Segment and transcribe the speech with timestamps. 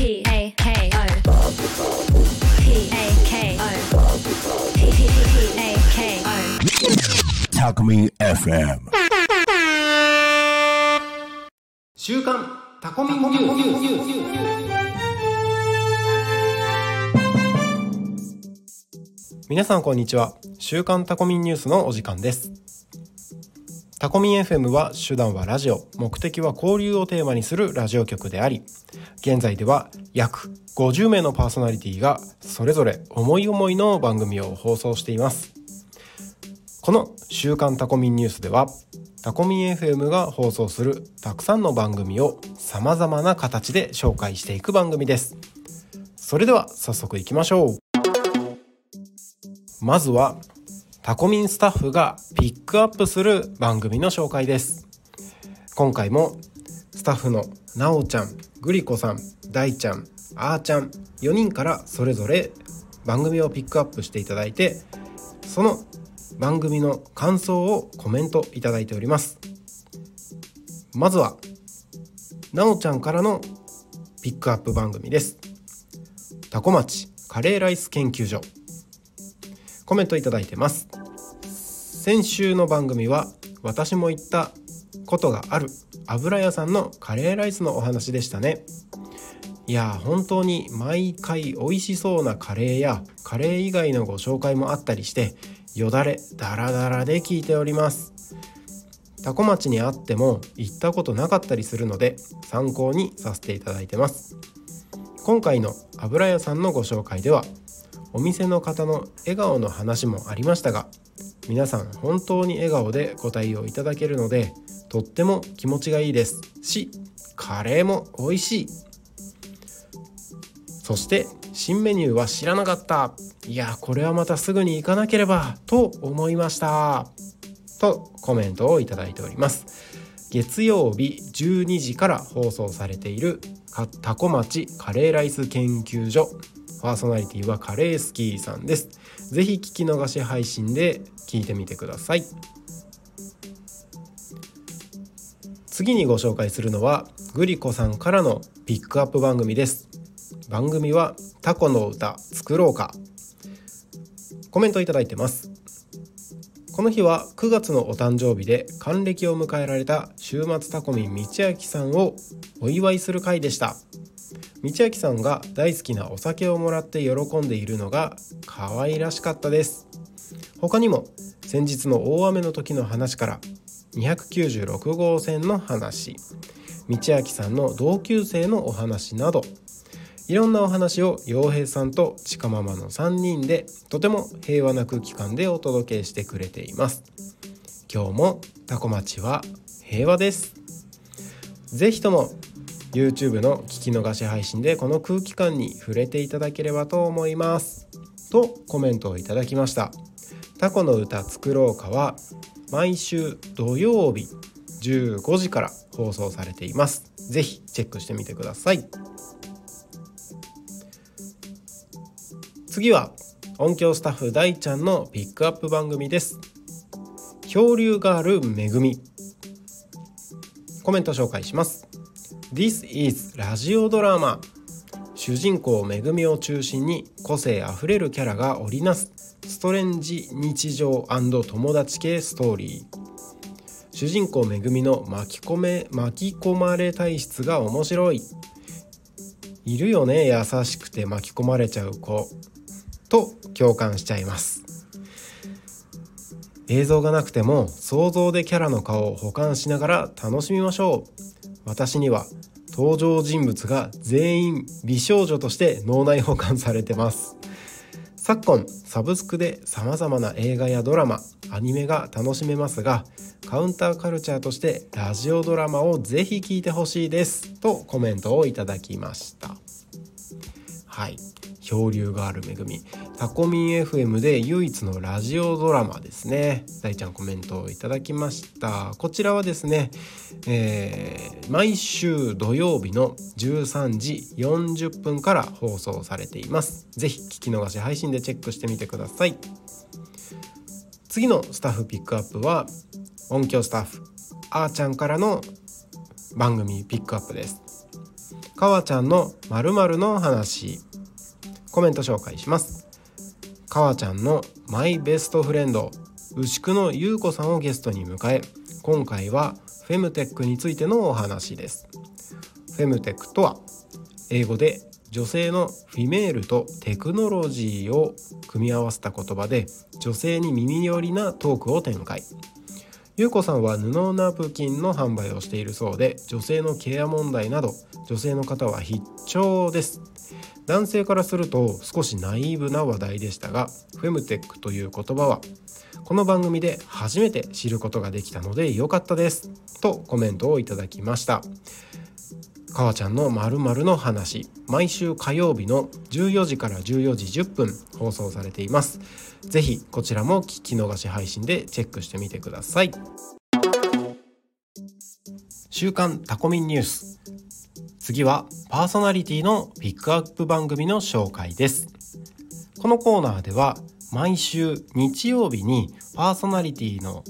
[0.00, 1.04] P A K O
[2.56, 2.96] P A
[3.28, 3.68] K O
[4.74, 4.80] P
[5.58, 5.98] A K
[7.98, 8.80] ン FM
[11.94, 12.48] 週刊
[12.80, 14.04] タコミンニュー
[19.42, 19.48] ス。
[19.50, 20.32] 皆さんこんにちは。
[20.58, 22.69] 週刊タコミンニュースのお時間です
[24.00, 25.86] タコミン FM は手段はラジオ。
[25.98, 28.62] 目的は交流をテーマにするラジオ局であり
[29.18, 35.52] 現在では約50名のパーソナリティがそれぞれ思い思いの番組を放送しています。
[36.80, 38.68] この週刊タコミンニュースでは
[39.22, 45.36] タコミン FM が放送するたくさんの番組を様々な形で紹介していく番組です。
[46.16, 47.78] それでは早速いきましょう。
[49.82, 50.38] まずは
[51.02, 54.86] タコミンスタッフがピックアップする番組の紹介です。
[55.74, 56.36] 今回も
[56.90, 58.28] スタッフのなおちゃん
[58.60, 59.18] グリコさん
[59.48, 60.90] 大ちゃんあーちゃん
[61.22, 62.50] 4人からそれぞれ
[63.06, 64.82] 番組をピックアップしていただいて
[65.46, 65.78] その
[66.38, 69.38] 番組の感想をコメントいただいております。
[70.94, 71.36] まずは
[72.52, 73.40] なおちゃんからの
[74.22, 75.38] ピックアップ番組です。
[76.50, 78.42] タコ町カレーライス研究所。
[79.90, 80.86] コメントいただいてます。
[82.04, 83.26] 先週の番組は
[83.64, 84.52] 私も行った
[85.04, 85.66] ことがある
[86.06, 88.64] 油屋さんのカレーライスのお話でしたね。
[89.66, 95.34] いや本当に毎回美味しそうなカレーやカレー以外のご紹介もあったりして
[95.74, 98.12] よだれダラダラで聞いております。
[99.24, 104.36] タコ町にあっても行ったことなかったりするので参考にさせていただいてます。
[105.24, 107.44] 今回の油屋さんのご紹介では
[108.12, 110.88] お店の方の笑顔の話もありましたが
[111.48, 114.52] 皆さん本当に笑顔でご対応いただけるので
[114.88, 116.40] とっても気持ちがいいです。
[116.62, 116.90] し
[117.36, 118.66] カレーも美味しい。
[120.82, 123.12] そして新メニューは知らなかった。
[123.46, 127.06] いやこれはまたすぐに行かなければと思いました。
[127.80, 129.64] とコメントをいただいております。
[130.30, 133.40] 月曜日12時から放送されている
[134.02, 136.30] タコ町カレーライス研究所。
[136.80, 138.88] パーソナリティはカレースキーさんです。
[139.30, 142.24] ぜひ聞き逃し配信で聞いてみてください。
[145.66, 149.88] 次にご紹介するのはグリコさんからのピックアップ番組です。
[150.48, 152.92] 番組はタコの歌作ろうか。
[154.50, 155.49] コメントいただいてます。
[156.80, 162.16] この日は9月のお誕生日で還暦を迎えられた週末タコミ道明さんを
[162.62, 163.76] お祝いする回でした。
[164.64, 169.88] 道明さんが大好きなお酒をもらって喜んでいるのが可愛らしかったです。
[170.58, 171.04] 他にも
[171.44, 173.40] 先日の大雨の時の話から
[173.96, 176.16] 296号線の話
[176.88, 179.42] 道明さんの同級生のお話など
[180.30, 187.02] いろんなお話を洋平さんとちかママの3人でとても平和な空気感でお届けしてくれています。
[187.92, 189.42] 今日もタコ町は
[189.82, 190.54] 平和です。
[191.66, 192.30] ぜひとも
[192.92, 197.88] YouTube の聞き逃し配信でこの空気感に触れていただければと思います。
[198.30, 199.90] とコメントをいただきました。
[200.60, 202.14] タコの歌作ろうかは
[202.70, 204.28] 毎週土曜日
[204.82, 207.10] 15時から放送されています。
[207.16, 208.88] ぜひチェックしてみてください。
[212.70, 213.10] 次は
[213.58, 216.38] 音響スタッフ大ちゃんのピックアップ番組です。
[217.48, 219.02] 漂流ガールめぐみ。
[220.84, 221.88] コメント紹介します。
[222.54, 224.40] This is ラジオドラマ。
[225.16, 229.12] 主人公めぐみを中心に個性あふれるキャラが織りなす。
[229.44, 233.00] ストレンジ日常友達系ストーリー。
[233.90, 238.22] 主人公めぐみの巻き込め巻き込まれ体質が面白い。
[239.64, 242.28] いるよね優しくて巻き込まれちゃう子
[243.08, 244.64] と共感しちゃいます。
[246.68, 251.48] 映像がなくても想像でキャラの顔を保管しながら楽しみましょう。
[251.64, 252.26] 私には
[252.70, 257.36] 登場人物が全員美少女として脳内保管されてます。
[258.16, 261.20] 昨今サブスクで様々な映画やドラマ
[261.50, 263.04] アニメが楽しめますが
[263.50, 269.56] カウンターカルチャーとしてラジオドラマをぜひ聴いてほしいですとコメントをいただきました。
[270.86, 271.16] はい。
[271.60, 272.84] 漂流がある恵み。
[273.18, 276.64] タコミン FM で唯一のラジオドラマですね。
[276.80, 278.92] 大ちゃんコメントをいただきました。
[278.98, 279.90] こちらはですね、
[280.46, 286.86] えー、毎週土曜日の13時40分から放送されています。
[286.92, 289.36] ぜひ聞き逃し配信でチェックしてみてください。
[291.08, 292.66] 次のスタッフピックアップは
[293.30, 294.02] 音響スタッフ
[294.50, 295.40] あーちゃんからの
[296.34, 297.62] 番組ピックアップです。
[298.56, 300.80] かわちゃんのまるの話。
[301.70, 302.88] コメント紹介します。
[303.68, 305.92] かわちゃんのマイベストフレンド
[306.36, 308.42] 牛久のゆうこさんをゲストに迎え
[308.82, 309.54] 今回は
[309.86, 311.86] フェムテックについてのお話です。
[312.74, 313.58] フェムテックとは
[314.28, 314.80] 英語で
[315.10, 318.16] 女性のフィメールとテクノロジーを
[318.48, 319.66] 組み合わせた言葉で
[320.00, 322.24] 女性に耳寄りなトークを展開。
[323.20, 327.74] ゆうこさんは布ナプキンの販売をしているそうで女性のケア問題など
[328.06, 330.00] 女性の方は必聴です。
[330.64, 333.68] 男性からすると少しナイーブな話題でしたが
[333.98, 335.42] フェムテックという言葉は
[336.06, 339.50] この番組で初めて知ることができたので良かったです
[339.82, 341.42] とコメントをいただきました。
[342.72, 349.00] かわちゃんのまるの話毎週火曜日の14時から14時10分放送されています。
[349.42, 352.90] ぜひこちらも聞き逃し配信でチェックしてみてください。
[355.70, 357.20] 週刊タコミンニュース。
[357.98, 361.88] 次はパーソナリティのピックアップ番組の紹介です。
[362.80, 363.76] このコーナーでは
[364.12, 367.24] 毎週日曜日にパーソナリティの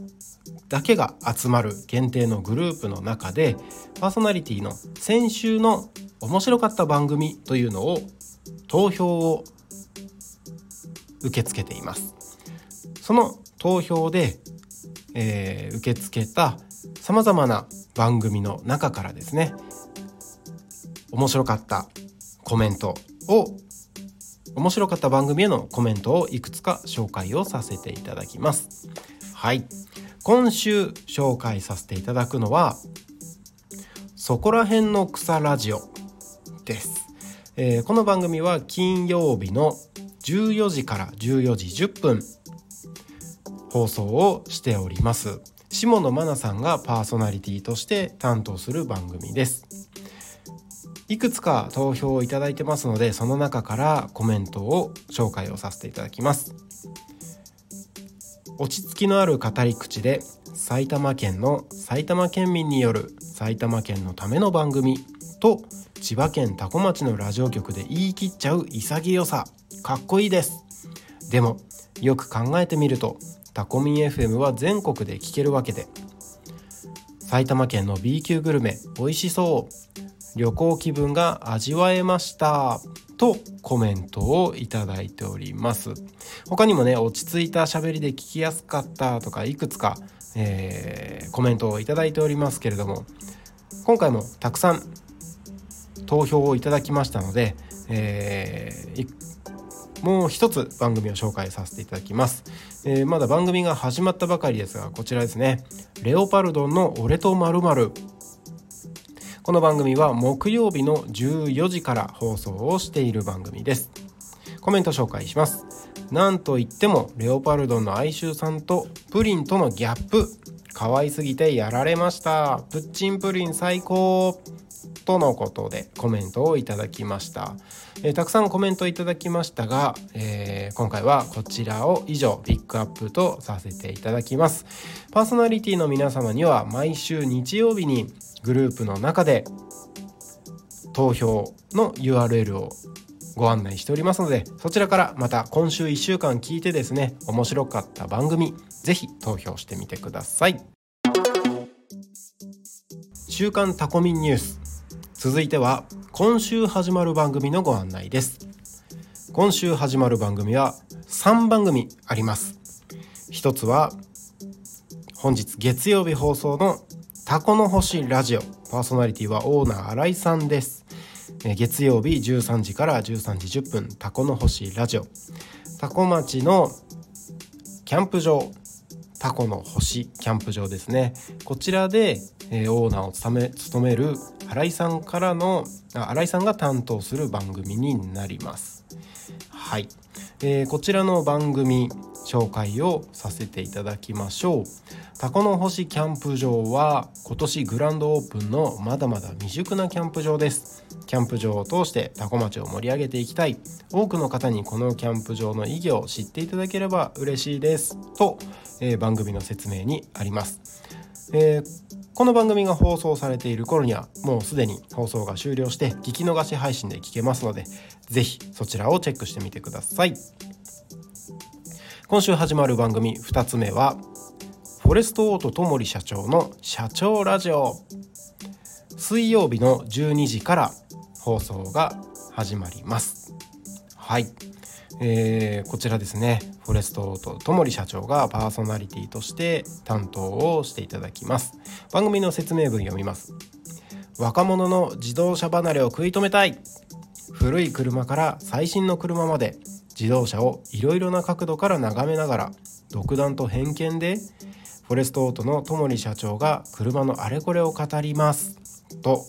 [0.69, 3.56] だけが集まる限定のグループの中で
[4.00, 5.90] パーソナリティの先週の
[6.20, 7.98] 面白かった番組というのを
[8.69, 9.44] 投票を
[11.22, 12.14] 受け付けています。
[13.00, 14.38] その投票で、
[15.14, 16.58] えー、受け付けた
[17.00, 19.52] さまざまな番組の中からですね
[21.10, 21.88] 面白かった
[22.44, 22.94] コメント
[23.28, 23.46] を
[24.54, 28.88] 面白かった番組へのコメントをいくつか紹介をさせていただきます。
[29.34, 29.64] はい。
[30.22, 32.76] 今週紹介させていただくのは
[34.17, 35.81] そこら辺の草ラジオ
[36.64, 37.08] です、
[37.56, 39.76] えー、この番組は金曜日の
[40.25, 42.20] 14時から14時10分
[43.70, 45.40] 放送をしております。
[45.70, 49.64] 下野真奈さんがパーソナリティとして担当する番組です。
[51.08, 56.55] いくつか投票をいただいてますのでその中からコメントを紹介をさせていただきます。
[58.62, 60.21] 落ち着きのある語り口で
[60.53, 64.99] 埼玉県の埼玉県民による埼玉県のための番組
[65.41, 65.62] と
[65.99, 69.47] 千葉県多古町のラジオ局で言い切っちゃう潔さ。
[69.83, 70.62] かっこいいです。
[71.31, 71.57] でも
[72.03, 73.17] よく考えてみると
[73.55, 75.87] タコミン FM は全国で聴けるわけで。
[77.21, 80.10] 埼玉県の B 級グルメ美味しそう。
[80.37, 82.81] 旅行気分が味わえました。
[83.17, 85.93] とコメントをいただいております。
[86.49, 89.97] 他にもね落ち着いた喋りで聞きやすかったとかいくつか、
[90.35, 93.05] えー、コメントをいただいておりますけれども
[93.85, 94.82] 今回もたくさん
[96.06, 97.56] 投票をいただきましたので、
[97.88, 102.44] えー、もう一つ番組を紹介させていただきます、
[102.85, 105.65] えー、まだ番組が始まったばかりですがこちらですね。
[106.03, 107.61] レオパルドンの俺とまる
[109.50, 113.91] この番組は木曜日の14時から放送をしている番組です。
[114.61, 115.67] コメント紹介します。
[116.12, 120.29] なんといってもレオパルドンの哀愁さんとプリンとのギャップ。
[120.73, 122.62] 可愛すぎてやられました。
[122.70, 124.41] プッチンプリン最高。
[125.05, 127.55] とのことでコメントをいただきました、
[128.02, 134.64] えー、たくさんコメントいただきましたが、えー、今回はこちらを以上ピックアップとさせていただきます。
[135.11, 139.44] パーソナリティの皆様には毎週日曜日にグループの中で
[140.92, 142.70] 投票の URL を
[143.37, 150.61] ご案内しておりますのでそちらからまた今週1週間聞いてですね面白かった番組ぜひ投票してみてください。
[153.40, 154.61] 週刊タコミンニュース。
[155.14, 158.38] 続いては今週始まる番組のご案内です。
[159.32, 160.75] 今週始まる番組は
[161.06, 162.59] 3番組あります。
[163.30, 163.92] 一つは
[165.16, 166.80] 本日月曜日放送の
[167.30, 168.40] タコの星ラジオ。
[168.72, 170.84] パーソナリティはオーナー新井さんです。
[171.44, 175.06] 月曜日13時から13時10分タコの星ラジオ。
[175.78, 176.72] タコ町の
[177.84, 178.50] キャンプ場。
[179.20, 181.14] タコの星キャンプ場ですね。
[181.44, 182.18] こちらで、
[182.50, 184.16] え、オーナーを務め務める
[184.49, 188.84] 新井さんからの新井さんが担当する番組になります。
[189.50, 189.87] はい、
[190.42, 191.90] えー、こちらの番組
[192.27, 194.65] 紹介をさせていただきましょう。
[195.19, 200.85] タコの星キャンプ場は今年グランドオープンのまだまだ未熟なキャンプ場です。
[201.07, 203.59] キャンプ場を通してタコ町を盛り上げていきたい。
[203.93, 207.97] 多くの方にこのキャンプ場の意義を知っていただければ嬉しいです。
[208.17, 208.39] と、
[208.81, 210.83] えー、番組の説明にあります、
[211.33, 211.65] えー、
[212.15, 217.65] この番組が放送されている頃にはもうすでに放送が終了して聞き逃し配信で聞けますので
[218.09, 220.15] 是非そちらをチェックしてみてください。
[222.11, 223.97] 今週始まる番組2つ目は
[224.81, 227.76] フォレストオートともり社長の社長ラジオ。
[228.97, 230.73] 水曜日の12時から
[231.21, 231.95] 放送が
[232.33, 233.33] 始まります。
[233.95, 234.26] はい。
[235.00, 236.40] えー、こちらですね。
[236.64, 241.52] フォレストとともり社長がパーソナリティとして担当をしていただきます。
[241.93, 243.33] 番組の説明文読みます。
[244.19, 246.59] 若者の自動車離れを食い止めたい。
[247.35, 249.61] 古い車から最新の車まで。
[250.00, 252.52] 自動車をいろいろな角度から眺めながら
[252.90, 254.16] 独断と偏見で
[254.87, 258.57] フォレストオートのともり社長が車のあれこれを語ります
[259.02, 259.26] と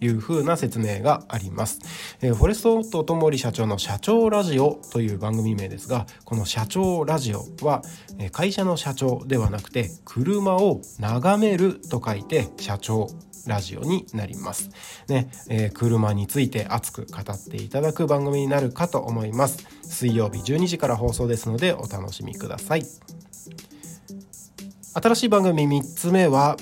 [0.00, 1.80] いう風な説明があります。
[2.20, 7.82] えー、フォレストオートともり社長の社長ラジオという番組名ですが、この社長ラジオは、
[8.18, 13.08] え会社の社長ではなくて、車を眺めると書いて社長
[13.46, 14.70] ラジオになります。
[15.08, 19.66] ね、えー、車について熱く語っていただく番組になるかと思います。
[19.82, 22.86] 水曜日12時から放送ですのでお楽しみください。
[24.94, 26.56] 新しい番組3つ目は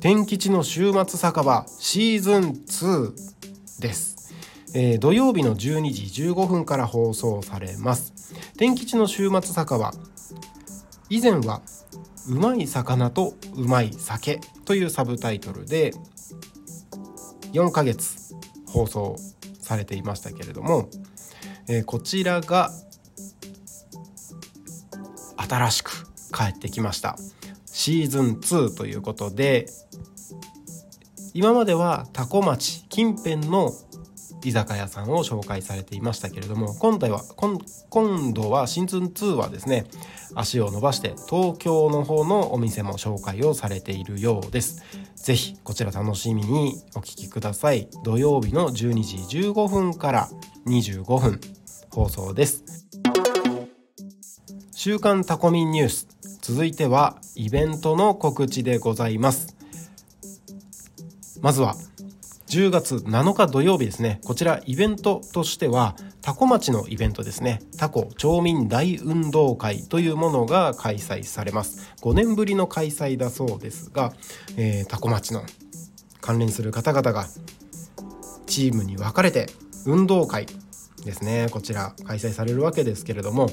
[0.00, 4.34] 天吉の週末酒場シーズン2です、
[4.74, 9.92] えー、土曜日の12時15分から放送されます天吉の週末酒場
[11.08, 11.62] 以前は
[12.28, 15.92] うまい魚とうまい酒というサブタイトルで
[17.52, 18.34] 4ヶ月
[18.66, 19.16] 放送
[19.60, 20.88] されていましたけれども、
[21.68, 22.70] えー、こちらが
[25.36, 27.16] 新しく帰ってきました。
[27.66, 29.66] シーズン2ということで
[31.34, 33.72] 今までは多古町近辺の
[34.44, 37.22] 居酒屋さんを紹介されていましたけれども今回は
[37.90, 39.86] 今度はシーズン2はですね
[40.34, 44.82] 足を伸ばして東京の方のお店も紹介をされているようです。
[45.22, 47.88] ぜひこちら楽しみにお聞きください。
[48.02, 50.28] 土曜日の12時15分から
[50.66, 51.40] 25分
[51.90, 52.64] 放送です。
[54.74, 56.08] 週刊タコミンニュース。
[56.40, 59.56] 続いてはイベントの告知でございます。
[61.40, 61.76] まずは
[62.48, 64.20] 10月7日土曜日ですね。
[64.24, 67.60] こちらイベントとしてはタコ町のイベントですね。
[67.76, 71.92] タコ町民大運動会というものが開催されます。
[72.00, 74.12] 5年ぶりの開催だそうですが、
[74.56, 75.42] えー、タコ町の
[76.20, 77.26] 関連する方々が
[78.46, 79.48] チームに分かれて
[79.84, 80.46] 運動会
[81.04, 81.48] ですね。
[81.50, 83.48] こちら開催されるわけですけれども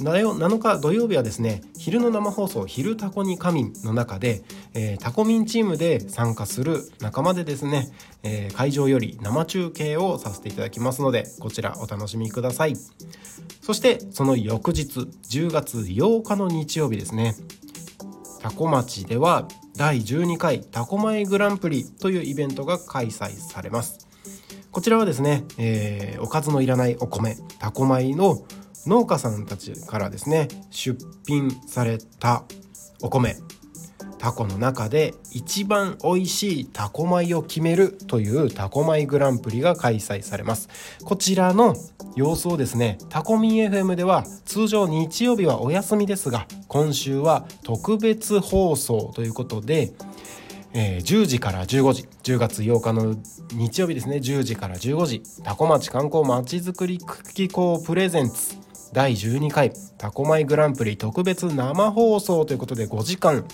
[0.00, 4.42] 7日土曜日はですね昼の生放送「昼タコに仮眠」の中で、
[4.74, 7.90] えー、タコミンチームで参加する仲間でですね、
[8.22, 12.76] えー、会場より生中継をさせていただきますのでこちらお楽しみください。
[13.60, 17.34] そしてその翌日10月8日の日曜日ですね。
[18.40, 24.06] タコ町では第12回タコマイグランプリというイベントが開催されます。
[24.74, 28.44] こちらはですね、えー、おかずのいらないお米、タコ米の
[28.88, 32.42] 農家さんたちからですね、出品された
[33.00, 33.36] お米、
[34.18, 40.68] タコの中で一番美味しいタコ米を決めるというタコ米グランプリが開催されます。
[41.04, 41.76] こちらの
[42.16, 49.92] 様子をですね、タコミン FM では通常日曜日はお休みですが、今週は特別放送ということで、
[50.76, 52.08] えー、10時から15時。
[52.24, 53.14] 10月8日の
[53.52, 54.16] 日曜日ですね。
[54.16, 55.22] 10時から15時。
[55.44, 56.98] タコ町観光まちづくり
[57.32, 58.56] 機構プレゼンツ。
[58.92, 59.72] 第12回。
[59.98, 63.44] タコマイグランプリ特別生放送ということで5時間。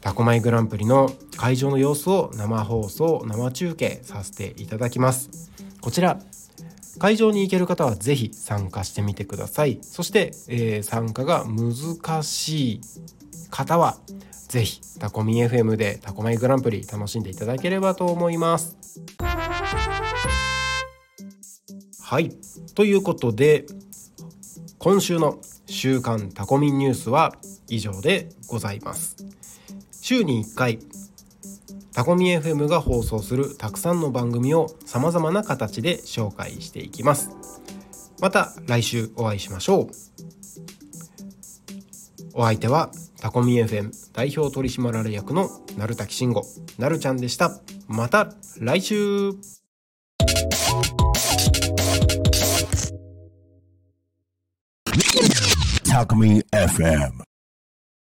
[0.00, 5.50] タコマイグランプリの会場の様子を生放送生中継させていただきます。
[5.82, 6.18] こちら。
[6.98, 12.80] 会場に行ける方はぜひ参加してみてくださいそして、えー、参加が難しい
[13.50, 13.98] 方は
[14.52, 18.76] ぜひタコミン FM でタコマイグランプリ楽しんでいただければと思います。
[22.02, 22.32] はい。
[22.74, 23.64] ということで、
[24.78, 27.34] 今週の週刊タコミンニュースは
[27.68, 29.16] 以上でございます。
[30.02, 30.78] 週に1回、
[32.02, 37.30] タコミ FM が放送するたくさんの番組を様々な形で紹介していきます。
[38.20, 39.90] また来週お会いしましょう。
[42.34, 42.90] お相手は
[43.20, 46.42] タコミ FM 代表取締役の鳴滝慎吾
[46.76, 47.60] なるちゃんでした。
[47.86, 49.34] また来週
[55.88, 57.31] タコミ FM